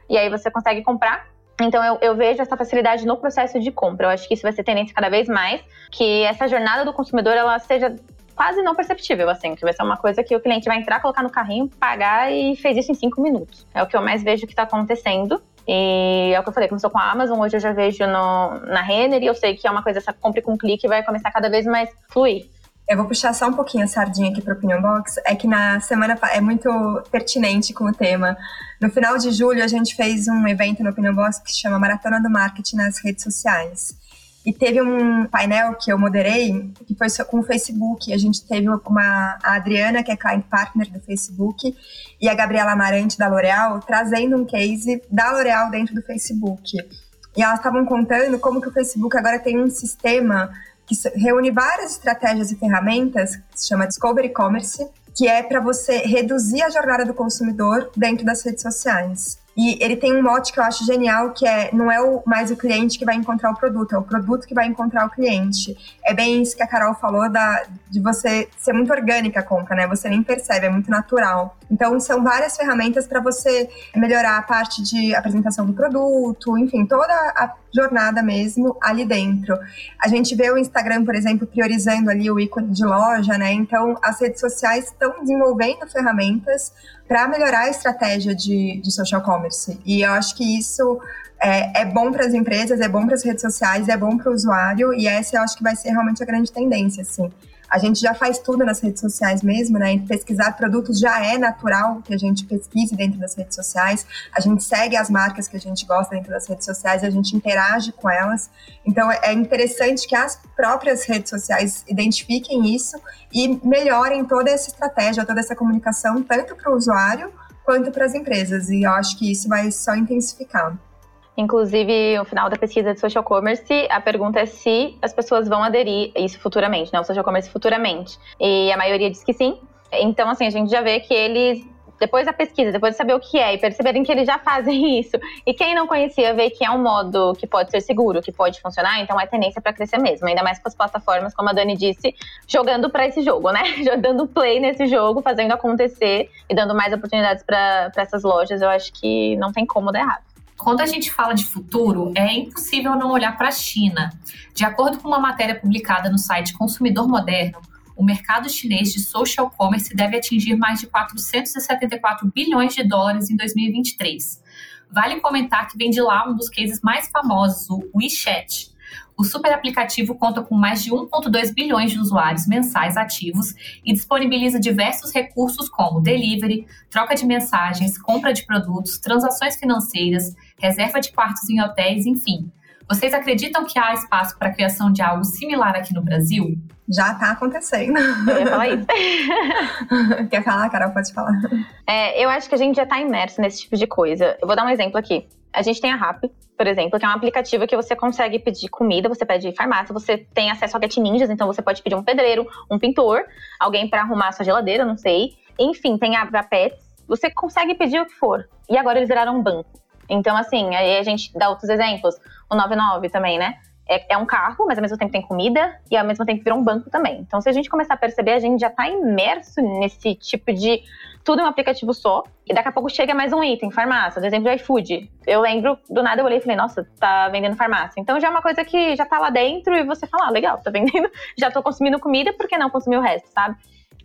[0.09, 1.25] E aí você consegue comprar.
[1.62, 4.07] Então eu, eu, vejo essa facilidade no processo de compra.
[4.07, 7.33] Eu acho que isso vai ser tendência cada vez mais, que essa jornada do consumidor
[7.33, 7.95] ela seja
[8.36, 11.24] quase não perceptível, assim, que vai ser uma coisa que o cliente vai entrar, colocar
[11.24, 13.65] no carrinho, pagar e fez isso em cinco minutos.
[13.74, 15.41] É o que eu mais vejo que está acontecendo.
[15.67, 18.60] E é o que eu falei, começou com a Amazon, hoje eu já vejo no,
[18.65, 21.32] na Renner e eu sei que é uma coisa, essa compra com clique vai começar
[21.32, 22.50] cada vez mais fluir.
[22.88, 25.22] Eu vou puxar só um pouquinho a sardinha aqui para o Opinion Box.
[25.26, 26.69] É que na semana é muito
[27.10, 28.38] pertinente com o tema.
[28.82, 31.80] No final de julho, a gente fez um evento no Opinion Box que se chama
[31.80, 33.98] Maratona do Marketing nas redes sociais.
[34.45, 38.13] E teve um painel que eu moderei, que foi com o Facebook.
[38.13, 41.75] A gente teve uma a Adriana, que é client partner do Facebook,
[42.19, 46.77] e a Gabriela Amarante, da L'Oréal, trazendo um case da L'Oréal dentro do Facebook.
[47.36, 50.51] E elas estavam contando como que o Facebook agora tem um sistema
[50.86, 55.99] que reúne várias estratégias e ferramentas, que se chama Discovery Commerce, que é para você
[55.99, 59.38] reduzir a jornada do consumidor dentro das redes sociais.
[59.56, 62.50] E ele tem um mote que eu acho genial, que é não é o, mais
[62.50, 65.78] o cliente que vai encontrar o produto, é o produto que vai encontrar o cliente.
[66.04, 69.76] É bem isso que a Carol falou da, de você ser muito orgânica a compra,
[69.76, 69.88] né?
[69.88, 71.56] Você nem percebe, é muito natural.
[71.70, 77.13] Então, são várias ferramentas para você melhorar a parte de apresentação do produto, enfim, toda
[77.13, 79.58] a jornada mesmo ali dentro.
[80.00, 83.52] A gente vê o Instagram, por exemplo, priorizando ali o ícone de loja, né?
[83.54, 86.72] Então, as redes sociais estão desenvolvendo ferramentas
[87.08, 89.80] para melhorar a estratégia de, de social commerce.
[89.86, 91.00] E eu acho que isso
[91.42, 94.32] é, é bom para as empresas, é bom para as redes sociais, é bom para
[94.32, 97.30] o usuário, e essa eu acho que vai ser realmente a grande tendência, assim.
[97.73, 99.97] A gente já faz tudo nas redes sociais mesmo, né?
[100.07, 104.05] Pesquisar produtos já é natural que a gente pesquise dentro das redes sociais.
[104.31, 107.09] A gente segue as marcas que a gente gosta dentro das redes sociais e a
[107.09, 108.47] gente interage com elas.
[108.86, 112.95] Então é interessante que as próprias redes sociais identifiquem isso
[113.33, 117.33] e melhorem toda essa estratégia, toda essa comunicação, tanto para o usuário
[117.65, 118.69] quanto para as empresas.
[118.69, 120.77] E eu acho que isso vai só intensificar.
[121.36, 125.63] Inclusive, no final da pesquisa de social commerce, a pergunta é se as pessoas vão
[125.63, 127.00] aderir isso futuramente, né?
[127.00, 128.19] O social commerce futuramente.
[128.39, 129.60] E a maioria diz que sim.
[129.91, 131.65] Então, assim, a gente já vê que eles
[132.00, 135.00] depois da pesquisa, depois de saber o que é e perceberem que eles já fazem
[135.00, 138.32] isso, e quem não conhecia vê que é um modo que pode ser seguro, que
[138.32, 140.28] pode funcionar, então é tendência para crescer mesmo.
[140.28, 142.13] Ainda mais com as plataformas, como a Dani disse,
[142.48, 143.63] jogando para esse jogo, né?
[144.02, 148.91] Dando play nesse jogo, fazendo acontecer e dando mais oportunidades para essas lojas, eu acho
[148.91, 150.33] que não tem como dar errado.
[150.58, 154.12] Quando a gente fala de futuro, é impossível não olhar para a China.
[154.54, 157.60] De acordo com uma matéria publicada no site Consumidor Moderno,
[157.96, 163.36] o mercado chinês de social commerce deve atingir mais de 474 bilhões de dólares em
[163.36, 164.42] 2023.
[164.92, 168.74] Vale comentar que vem de lá um dos cases mais famosos, o WeChat,
[169.16, 173.54] o super aplicativo conta com mais de 1,2 bilhões de usuários mensais ativos
[173.86, 181.02] e disponibiliza diversos recursos como delivery, troca de mensagens, compra de produtos, transações financeiras, reserva
[181.02, 182.49] de quartos em hotéis, enfim.
[182.89, 186.58] Vocês acreditam que há espaço para a criação de algo similar aqui no Brasil?
[186.89, 187.97] Já está acontecendo.
[187.97, 188.88] Eu ia falar isso.
[190.30, 190.91] Quer falar, Carol?
[190.91, 191.34] Pode falar.
[191.88, 194.38] É, eu acho que a gente já está imerso nesse tipo de coisa.
[194.41, 195.28] Eu vou dar um exemplo aqui.
[195.54, 196.23] A gente tem a RAP,
[196.58, 200.17] por exemplo, que é um aplicativo que você consegue pedir comida, você pede farmácia, você
[200.17, 203.23] tem acesso a Get Ninjas, então você pode pedir um pedreiro, um pintor,
[203.60, 205.34] alguém para arrumar a sua geladeira, não sei.
[205.60, 208.45] Enfim, tem a, a Pets, você consegue pedir o que for.
[208.69, 209.83] E agora eles viraram um banco.
[210.13, 212.15] Então, assim, aí a gente dá outros exemplos.
[212.49, 213.56] O 99 também, né?
[213.88, 216.56] É, é, um carro, mas ao mesmo tempo tem comida e ao mesmo tempo vira
[216.56, 217.19] um banco também.
[217.19, 220.84] Então, se a gente começar a perceber, a gente já está imerso nesse tipo de
[221.23, 222.23] tudo em um aplicativo só.
[222.45, 225.10] E daqui a pouco chega mais um item, farmácia, por exemplo, de iFood.
[225.26, 227.99] Eu lembro, do nada eu olhei e falei, nossa, tá vendendo farmácia.
[227.99, 230.58] Então já é uma coisa que já tá lá dentro e você fala, ah, legal,
[230.62, 233.56] tá vendendo, já tô consumindo comida, por que não consumir o resto, sabe?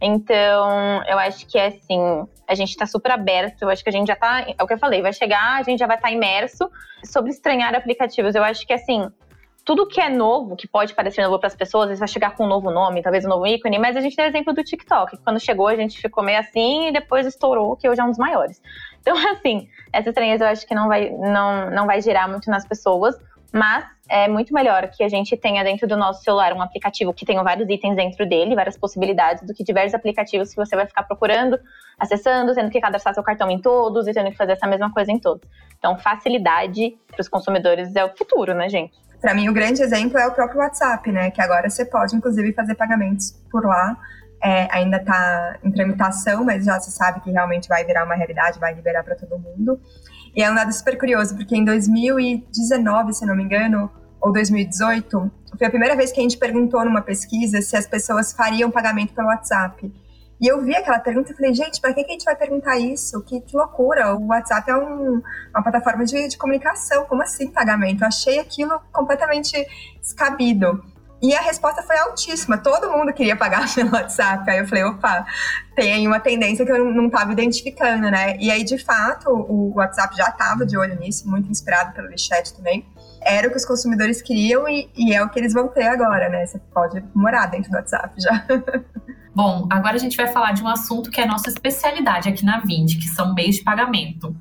[0.00, 3.92] Então, eu acho que é assim, a gente tá super aberto, eu acho que a
[3.92, 6.08] gente já tá, é o que eu falei, vai chegar, a gente já vai estar
[6.08, 6.70] tá imerso
[7.04, 8.34] sobre estranhar aplicativos.
[8.34, 9.10] Eu acho que assim,
[9.68, 12.48] tudo que é novo, que pode parecer novo para as pessoas, vai chegar com um
[12.48, 15.22] novo nome, talvez um novo ícone, mas a gente tem o exemplo do TikTok, que
[15.22, 18.16] quando chegou a gente ficou meio assim e depois estourou, que hoje é um dos
[18.16, 18.62] maiores.
[19.00, 22.66] Então, assim, essa estranheza eu acho que não vai, não, não vai girar muito nas
[22.66, 23.14] pessoas,
[23.52, 27.26] mas é muito melhor que a gente tenha dentro do nosso celular um aplicativo que
[27.26, 31.02] tenha vários itens dentro dele, várias possibilidades, do que diversos aplicativos que você vai ficar
[31.02, 31.58] procurando,
[31.98, 35.12] acessando, tendo que cadastrar seu cartão em todos e tendo que fazer essa mesma coisa
[35.12, 35.48] em todos.
[35.78, 38.96] Então, facilidade para os consumidores é o futuro, né, gente?
[39.20, 41.30] Para mim, o grande exemplo é o próprio WhatsApp, né?
[41.30, 43.96] Que agora você pode, inclusive, fazer pagamentos por lá.
[44.42, 48.60] É, ainda está em tramitação, mas já se sabe que realmente vai virar uma realidade,
[48.60, 49.80] vai liberar para todo mundo.
[50.38, 55.28] E é um dado super curioso, porque em 2019, se não me engano, ou 2018,
[55.58, 59.12] foi a primeira vez que a gente perguntou numa pesquisa se as pessoas fariam pagamento
[59.12, 59.92] pelo WhatsApp.
[60.40, 62.78] E eu vi aquela pergunta e falei, gente, para que, que a gente vai perguntar
[62.78, 63.20] isso?
[63.22, 64.14] Que, que loucura!
[64.14, 65.20] O WhatsApp é um,
[65.52, 68.04] uma plataforma de, de comunicação, como assim pagamento?
[68.04, 69.66] Eu achei aquilo completamente
[70.00, 70.84] descabido.
[71.20, 74.48] E a resposta foi altíssima, todo mundo queria pagar pelo WhatsApp.
[74.48, 75.26] Aí eu falei, opa,
[75.74, 78.36] tem aí uma tendência que eu não estava identificando, né?
[78.38, 82.54] E aí, de fato, o WhatsApp já estava de olho nisso, muito inspirado pelo WeChat
[82.54, 82.86] também.
[83.20, 86.28] Era o que os consumidores queriam e, e é o que eles vão ter agora,
[86.28, 86.46] né?
[86.46, 88.46] Você pode morar dentro do WhatsApp já.
[89.34, 92.58] Bom, agora a gente vai falar de um assunto que é nossa especialidade aqui na
[92.58, 94.34] Vind, que são meios de pagamento.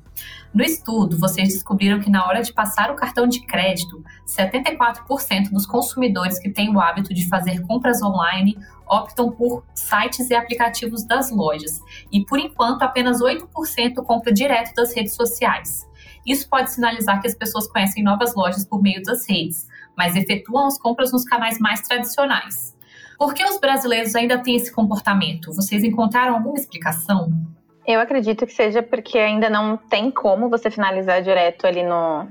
[0.52, 5.66] No estudo, vocês descobriram que na hora de passar o cartão de crédito, 74% dos
[5.66, 11.30] consumidores que têm o hábito de fazer compras online optam por sites e aplicativos das
[11.30, 11.80] lojas,
[12.12, 15.88] e por enquanto apenas 8% compra direto das redes sociais.
[16.26, 20.66] Isso pode sinalizar que as pessoas conhecem novas lojas por meio das redes, mas efetuam
[20.66, 22.76] as compras nos canais mais tradicionais.
[23.18, 25.52] Por que os brasileiros ainda têm esse comportamento?
[25.52, 27.32] Vocês encontraram alguma explicação?
[27.86, 32.28] Eu acredito que seja porque ainda não tem como você finalizar direto ali no,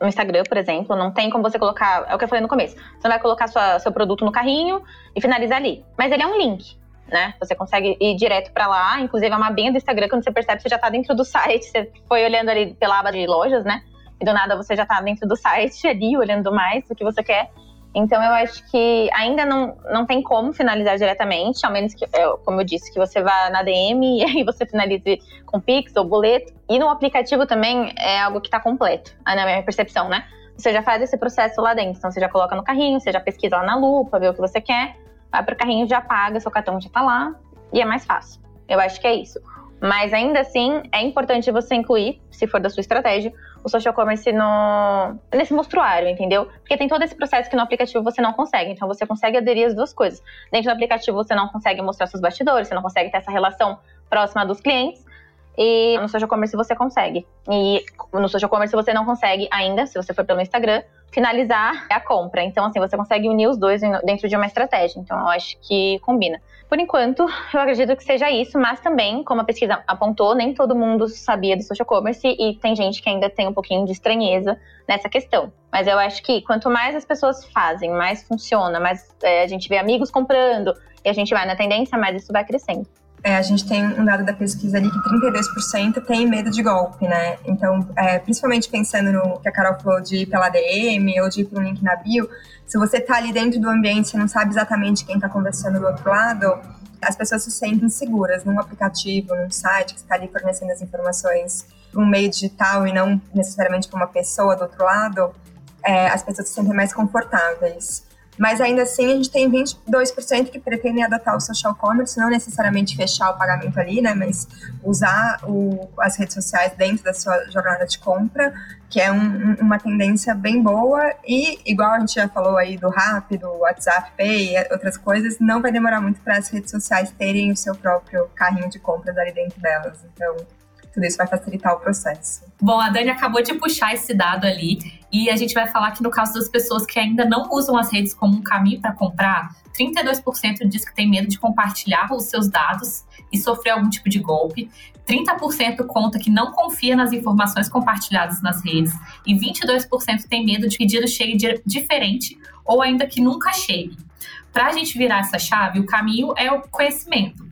[0.00, 2.06] no Instagram, por exemplo, não tem como você colocar.
[2.08, 2.76] É o que eu falei no começo.
[2.98, 4.82] Você vai colocar sua, seu produto no carrinho
[5.14, 5.84] e finalizar ali.
[5.96, 7.34] Mas ele é um link, né?
[7.40, 9.00] Você consegue ir direto para lá.
[9.00, 11.64] Inclusive, é uma abinha do Instagram, quando você percebe, você já tá dentro do site.
[11.66, 13.82] Você foi olhando ali pela aba de lojas, né?
[14.20, 17.22] E do nada você já tá dentro do site ali, olhando mais o que você
[17.22, 17.50] quer.
[17.94, 22.06] Então eu acho que ainda não, não tem como finalizar diretamente, ao menos que,
[22.44, 26.04] como eu disse, que você vá na DM e aí você finalize com Pix ou
[26.04, 26.52] boleto.
[26.68, 30.24] E no aplicativo também é algo que está completo, na minha percepção, né?
[30.56, 31.98] Você já faz esse processo lá dentro.
[31.98, 34.40] Então você já coloca no carrinho, você já pesquisa lá na lupa, vê o que
[34.40, 34.96] você quer,
[35.30, 37.34] vai pro carrinho, já paga, seu cartão já tá lá
[37.72, 38.40] e é mais fácil.
[38.68, 39.40] Eu acho que é isso.
[39.80, 44.30] Mas ainda assim, é importante você incluir, se for da sua estratégia, o social commerce
[44.32, 46.46] no, nesse mostruário, entendeu?
[46.46, 48.72] Porque tem todo esse processo que no aplicativo você não consegue.
[48.72, 50.22] Então você consegue aderir as duas coisas.
[50.50, 53.78] Dentro do aplicativo você não consegue mostrar seus bastidores, você não consegue ter essa relação
[54.10, 55.06] próxima dos clientes.
[55.56, 57.26] E no social commerce você consegue.
[57.50, 62.00] E no social commerce você não consegue ainda, se você for pelo Instagram, finalizar a
[62.00, 62.42] compra.
[62.42, 65.00] Então, assim, você consegue unir os dois dentro de uma estratégia.
[65.00, 66.40] Então, eu acho que combina.
[66.68, 67.20] Por enquanto,
[67.54, 71.56] eu acredito que seja isso, mas também, como a pesquisa apontou, nem todo mundo sabia
[71.56, 75.50] do social commerce e tem gente que ainda tem um pouquinho de estranheza nessa questão.
[75.72, 79.66] Mas eu acho que quanto mais as pessoas fazem, mais funciona, mais é, a gente
[79.68, 82.86] vê amigos comprando e a gente vai na tendência, mais isso vai crescendo.
[83.22, 87.06] É, a gente tem um dado da pesquisa ali que 32% tem medo de golpe,
[87.06, 87.36] né?
[87.44, 91.40] Então, é, principalmente pensando no que a Carol falou de ir pela DM ou de
[91.40, 92.28] ir para um link na bio,
[92.66, 95.86] se você tá ali dentro do ambiente, você não sabe exatamente quem está conversando do
[95.86, 96.60] outro lado,
[97.00, 101.66] as pessoas se sentem seguras num aplicativo, num site que está ali fornecendo as informações
[101.90, 105.34] para um meio digital e não necessariamente para uma pessoa do outro lado,
[105.82, 108.06] é, as pessoas se sentem mais confortáveis.
[108.38, 112.96] Mas ainda assim, a gente tem 22% que pretendem adotar o social commerce, não necessariamente
[112.96, 114.14] fechar o pagamento ali, né?
[114.14, 114.46] Mas
[114.82, 118.54] usar o, as redes sociais dentro da sua jornada de compra,
[118.88, 121.12] que é um, uma tendência bem boa.
[121.26, 125.38] E, igual a gente já falou aí do Rap, do WhatsApp Pay e outras coisas,
[125.40, 129.16] não vai demorar muito para as redes sociais terem o seu próprio carrinho de compras
[129.18, 129.98] ali dentro delas.
[130.14, 130.36] Então,
[130.98, 132.42] tudo isso vai facilitar o processo.
[132.60, 134.78] Bom, a Dani acabou de puxar esse dado ali
[135.12, 137.92] e a gente vai falar que no caso das pessoas que ainda não usam as
[137.92, 142.48] redes como um caminho para comprar, 32% diz que tem medo de compartilhar os seus
[142.48, 144.68] dados e sofrer algum tipo de golpe.
[145.06, 148.92] 30% conta que não confia nas informações compartilhadas nas redes
[149.24, 153.96] e 22% tem medo de pedido chegue diferente ou ainda que nunca chegue.
[154.52, 157.46] Para a gente virar essa chave, o caminho é o conhecimento.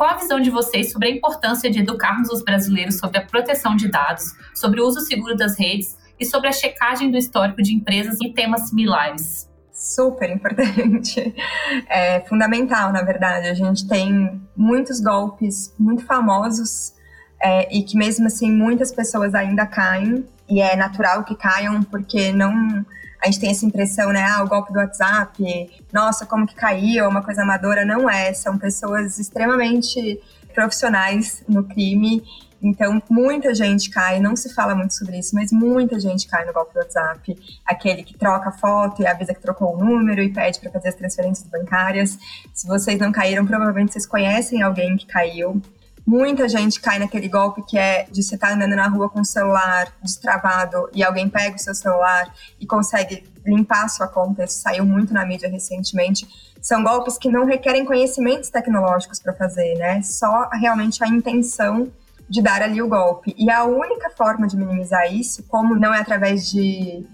[0.00, 3.76] Qual a visão de vocês sobre a importância de educarmos os brasileiros sobre a proteção
[3.76, 7.74] de dados, sobre o uso seguro das redes e sobre a checagem do histórico de
[7.74, 9.46] empresas em temas similares?
[9.70, 11.34] Super importante.
[11.86, 13.48] É fundamental, na verdade.
[13.48, 16.94] A gente tem muitos golpes muito famosos
[17.38, 20.24] é, e que, mesmo assim, muitas pessoas ainda caem.
[20.48, 22.86] E é natural que caiam porque não
[23.22, 24.22] a gente tem essa impressão, né?
[24.22, 27.84] Ah, o golpe do WhatsApp, nossa, como que caiu, uma coisa amadora.
[27.84, 30.20] Não é, são pessoas extremamente
[30.54, 32.22] profissionais no crime.
[32.62, 36.52] Então, muita gente cai, não se fala muito sobre isso, mas muita gente cai no
[36.52, 37.36] golpe do WhatsApp.
[37.64, 40.94] Aquele que troca foto e avisa que trocou o número e pede para fazer as
[40.94, 42.18] transferências bancárias.
[42.52, 45.62] Se vocês não caíram, provavelmente vocês conhecem alguém que caiu.
[46.06, 49.20] Muita gente cai naquele golpe que é de você estar tá andando na rua com
[49.20, 54.44] o celular destravado e alguém pega o seu celular e consegue limpar a sua conta.
[54.44, 56.26] Isso saiu muito na mídia recentemente.
[56.60, 60.02] São golpes que não requerem conhecimentos tecnológicos para fazer, né?
[60.02, 61.90] Só realmente a intenção
[62.28, 63.34] de dar ali o golpe.
[63.36, 67.04] E a única forma de minimizar isso, como não é através de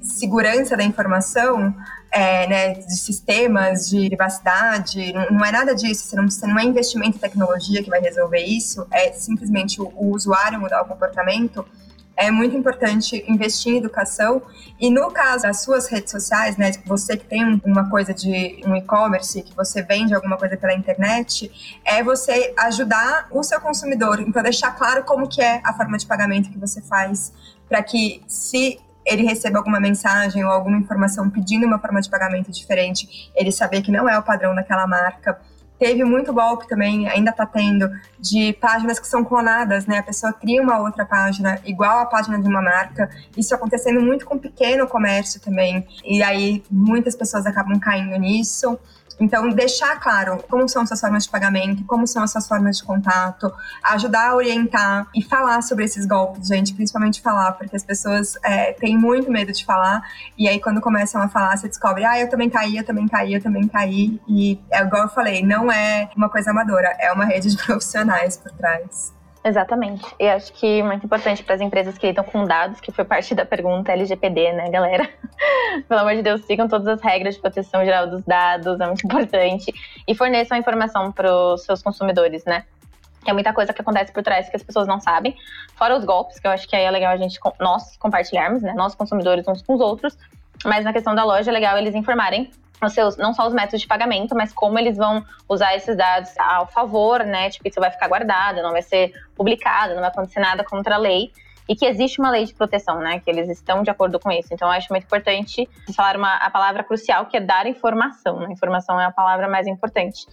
[0.00, 1.74] segurança da informação,
[2.10, 6.58] é, né, de sistemas, de privacidade, não, não é nada disso, você não, você não
[6.58, 10.86] é investimento em tecnologia que vai resolver isso, é simplesmente o, o usuário mudar o
[10.86, 11.64] comportamento,
[12.20, 14.42] é muito importante investir em educação.
[14.78, 18.76] E no caso das suas redes sociais, né, você que tem uma coisa de um
[18.76, 21.50] e-commerce, que você vende alguma coisa pela internet,
[21.82, 24.20] é você ajudar o seu consumidor.
[24.20, 27.32] Então, deixar claro como que é a forma de pagamento que você faz,
[27.66, 32.50] para que se ele receba alguma mensagem ou alguma informação pedindo uma forma de pagamento
[32.50, 35.40] diferente, ele saber que não é o padrão daquela marca.
[35.78, 39.96] Teve muito golpe também, ainda está tendo, de páginas que são clonadas, né?
[39.96, 43.08] A pessoa cria uma outra página igual à página de uma marca.
[43.34, 45.86] Isso acontecendo muito com pequeno comércio também.
[46.04, 48.78] E aí muitas pessoas acabam caindo nisso.
[49.20, 52.84] Então, deixar claro como são suas formas de pagamento, como são as suas formas de
[52.84, 53.52] contato,
[53.84, 58.72] ajudar a orientar e falar sobre esses golpes, gente, principalmente falar, porque as pessoas é,
[58.72, 60.02] têm muito medo de falar,
[60.38, 63.34] e aí quando começam a falar, você descobre, ah, eu também caí, eu também caí,
[63.34, 67.26] eu também caí, e é igual eu falei, não é uma coisa amadora, é uma
[67.26, 69.19] rede de profissionais por trás.
[69.42, 70.04] Exatamente.
[70.18, 73.34] E acho que muito importante para as empresas que lidam com dados, que foi parte
[73.34, 75.08] da pergunta LGPD, né, galera?
[75.88, 79.04] Pelo amor de Deus, sigam todas as regras de proteção geral dos dados, é muito
[79.06, 79.72] importante.
[80.06, 82.64] E forneçam informação para os seus consumidores, né?
[83.26, 85.34] É muita coisa que acontece por trás que as pessoas não sabem.
[85.74, 88.74] Fora os golpes, que eu acho que aí é legal a gente, nós compartilharmos, né?
[88.74, 90.18] Nós consumidores uns com os outros.
[90.64, 92.50] Mas na questão da loja é legal eles informarem
[92.88, 96.66] seus, não só os métodos de pagamento, mas como eles vão usar esses dados ao
[96.66, 97.50] favor, né?
[97.50, 100.98] Tipo, isso vai ficar guardado, não vai ser publicado, não vai acontecer nada contra a
[100.98, 101.30] lei.
[101.68, 103.20] E que existe uma lei de proteção, né?
[103.20, 104.48] Que eles estão de acordo com isso.
[104.52, 108.40] Então, eu acho muito importante falar uma, a palavra crucial, que é dar informação.
[108.40, 108.48] Né?
[108.50, 110.26] Informação é a palavra mais importante.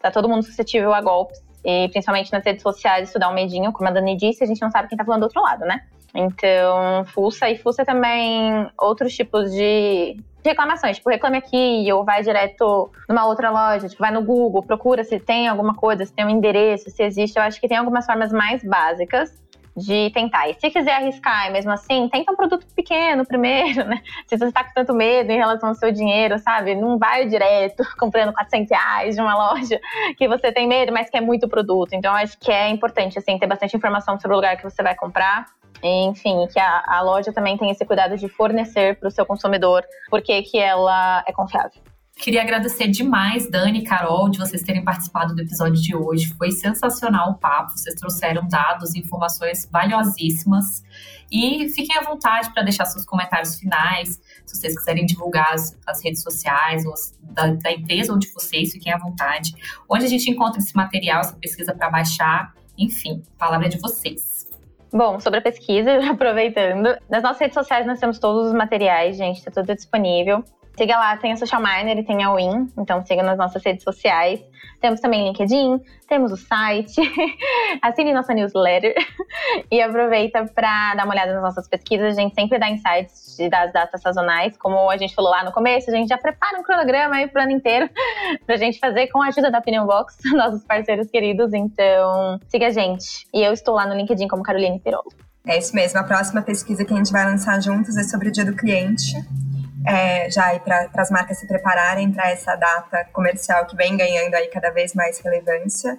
[0.00, 1.42] Tá todo mundo suscetível a golpes.
[1.64, 3.72] E principalmente nas redes sociais, isso dá um medinho.
[3.72, 5.80] Como a Dani disse, a gente não sabe quem tá falando do outro lado, né?
[6.14, 7.50] Então, fuça.
[7.50, 10.16] E fuça também outros tipos de
[10.48, 15.04] reclamações, tipo, reclame aqui, ou vai direto numa outra loja, tipo, vai no Google, procura
[15.04, 17.36] se tem alguma coisa, se tem um endereço, se existe.
[17.36, 19.32] Eu acho que tem algumas formas mais básicas
[19.76, 20.48] de tentar.
[20.48, 24.00] E se quiser arriscar, mesmo assim, tenta um produto pequeno primeiro, né?
[24.26, 26.74] Se você está com tanto medo em relação ao seu dinheiro, sabe?
[26.74, 29.80] Não vai direto comprando 400 reais de uma loja
[30.16, 31.92] que você tem medo, mas que é muito produto.
[31.92, 34.94] Então, acho que é importante, assim, ter bastante informação sobre o lugar que você vai
[34.94, 35.46] comprar
[35.82, 39.84] enfim, que a, a loja também tem esse cuidado de fornecer para o seu consumidor
[40.08, 41.82] porque que ela é confiável.
[42.16, 46.32] Queria agradecer demais, Dani e Carol, de vocês terem participado do episódio de hoje.
[46.38, 50.82] Foi sensacional o papo, vocês trouxeram dados e informações valiosíssimas.
[51.30, 54.20] E fiquem à vontade para deixar seus comentários finais.
[54.46, 58.70] Se vocês quiserem divulgar as, as redes sociais ou da, da, empresa ou de vocês,
[58.70, 59.52] fiquem à vontade.
[59.88, 62.54] Onde a gente encontra esse material, essa pesquisa para baixar.
[62.78, 64.33] Enfim, a palavra é de vocês.
[64.96, 69.42] Bom, sobre a pesquisa, aproveitando, nas nossas redes sociais nós temos todos os materiais, gente,
[69.42, 70.44] tá tudo disponível.
[70.76, 73.84] Siga lá, tem a Social Miner e tem a Win, então siga nas nossas redes
[73.84, 74.40] sociais.
[74.80, 77.00] Temos também LinkedIn, temos o site,
[77.80, 78.92] assine nossa newsletter
[79.70, 82.18] e aproveita para dar uma olhada nas nossas pesquisas.
[82.18, 85.90] A gente sempre dá insights das datas sazonais, como a gente falou lá no começo,
[85.90, 87.88] a gente já prepara um cronograma aí pro ano inteiro
[88.44, 91.54] pra gente fazer com a ajuda da Opinion Box, nossos parceiros queridos.
[91.54, 93.26] Então, siga a gente.
[93.32, 95.12] E eu estou lá no LinkedIn como Caroline Pirolo.
[95.46, 96.00] É isso mesmo.
[96.00, 99.14] A próxima pesquisa que a gente vai lançar juntos é sobre o Dia do Cliente
[99.86, 104.48] é, já para as marcas se prepararem para essa data comercial que vem ganhando aí
[104.48, 105.98] cada vez mais relevância.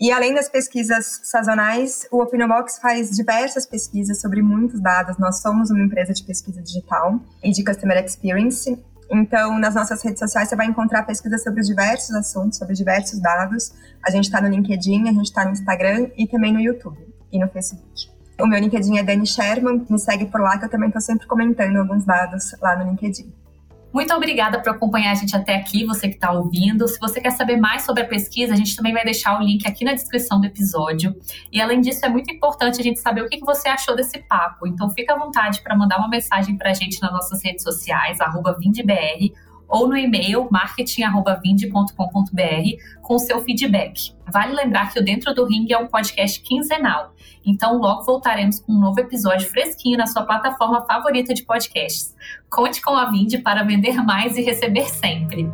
[0.00, 5.16] E além das pesquisas sazonais, o Opinobox faz diversas pesquisas sobre muitos dados.
[5.16, 8.76] Nós somos uma empresa de pesquisa digital e de Customer Experience.
[9.10, 13.72] Então, nas nossas redes sociais, você vai encontrar pesquisas sobre diversos assuntos, sobre diversos dados.
[14.02, 16.98] A gente está no LinkedIn, a gente está no Instagram e também no YouTube
[17.30, 18.10] e no Facebook.
[18.42, 21.28] O meu LinkedIn é Dani Sherman, me segue por lá que eu também estou sempre
[21.28, 23.32] comentando alguns dados lá no LinkedIn.
[23.92, 26.88] Muito obrigada por acompanhar a gente até aqui, você que está ouvindo.
[26.88, 29.64] Se você quer saber mais sobre a pesquisa, a gente também vai deixar o link
[29.64, 31.14] aqui na descrição do episódio.
[31.52, 34.66] E além disso, é muito importante a gente saber o que você achou desse papo.
[34.66, 38.18] Então fica à vontade para mandar uma mensagem para a gente nas nossas redes sociais,
[38.58, 39.32] VindBR,
[39.72, 44.12] ou no e-mail marketing@vinde.com.br com seu feedback.
[44.30, 47.14] Vale lembrar que o Dentro do Ring é um podcast quinzenal,
[47.44, 52.14] então logo voltaremos com um novo episódio fresquinho na sua plataforma favorita de podcasts.
[52.50, 55.50] Conte com a Vinde para vender mais e receber sempre.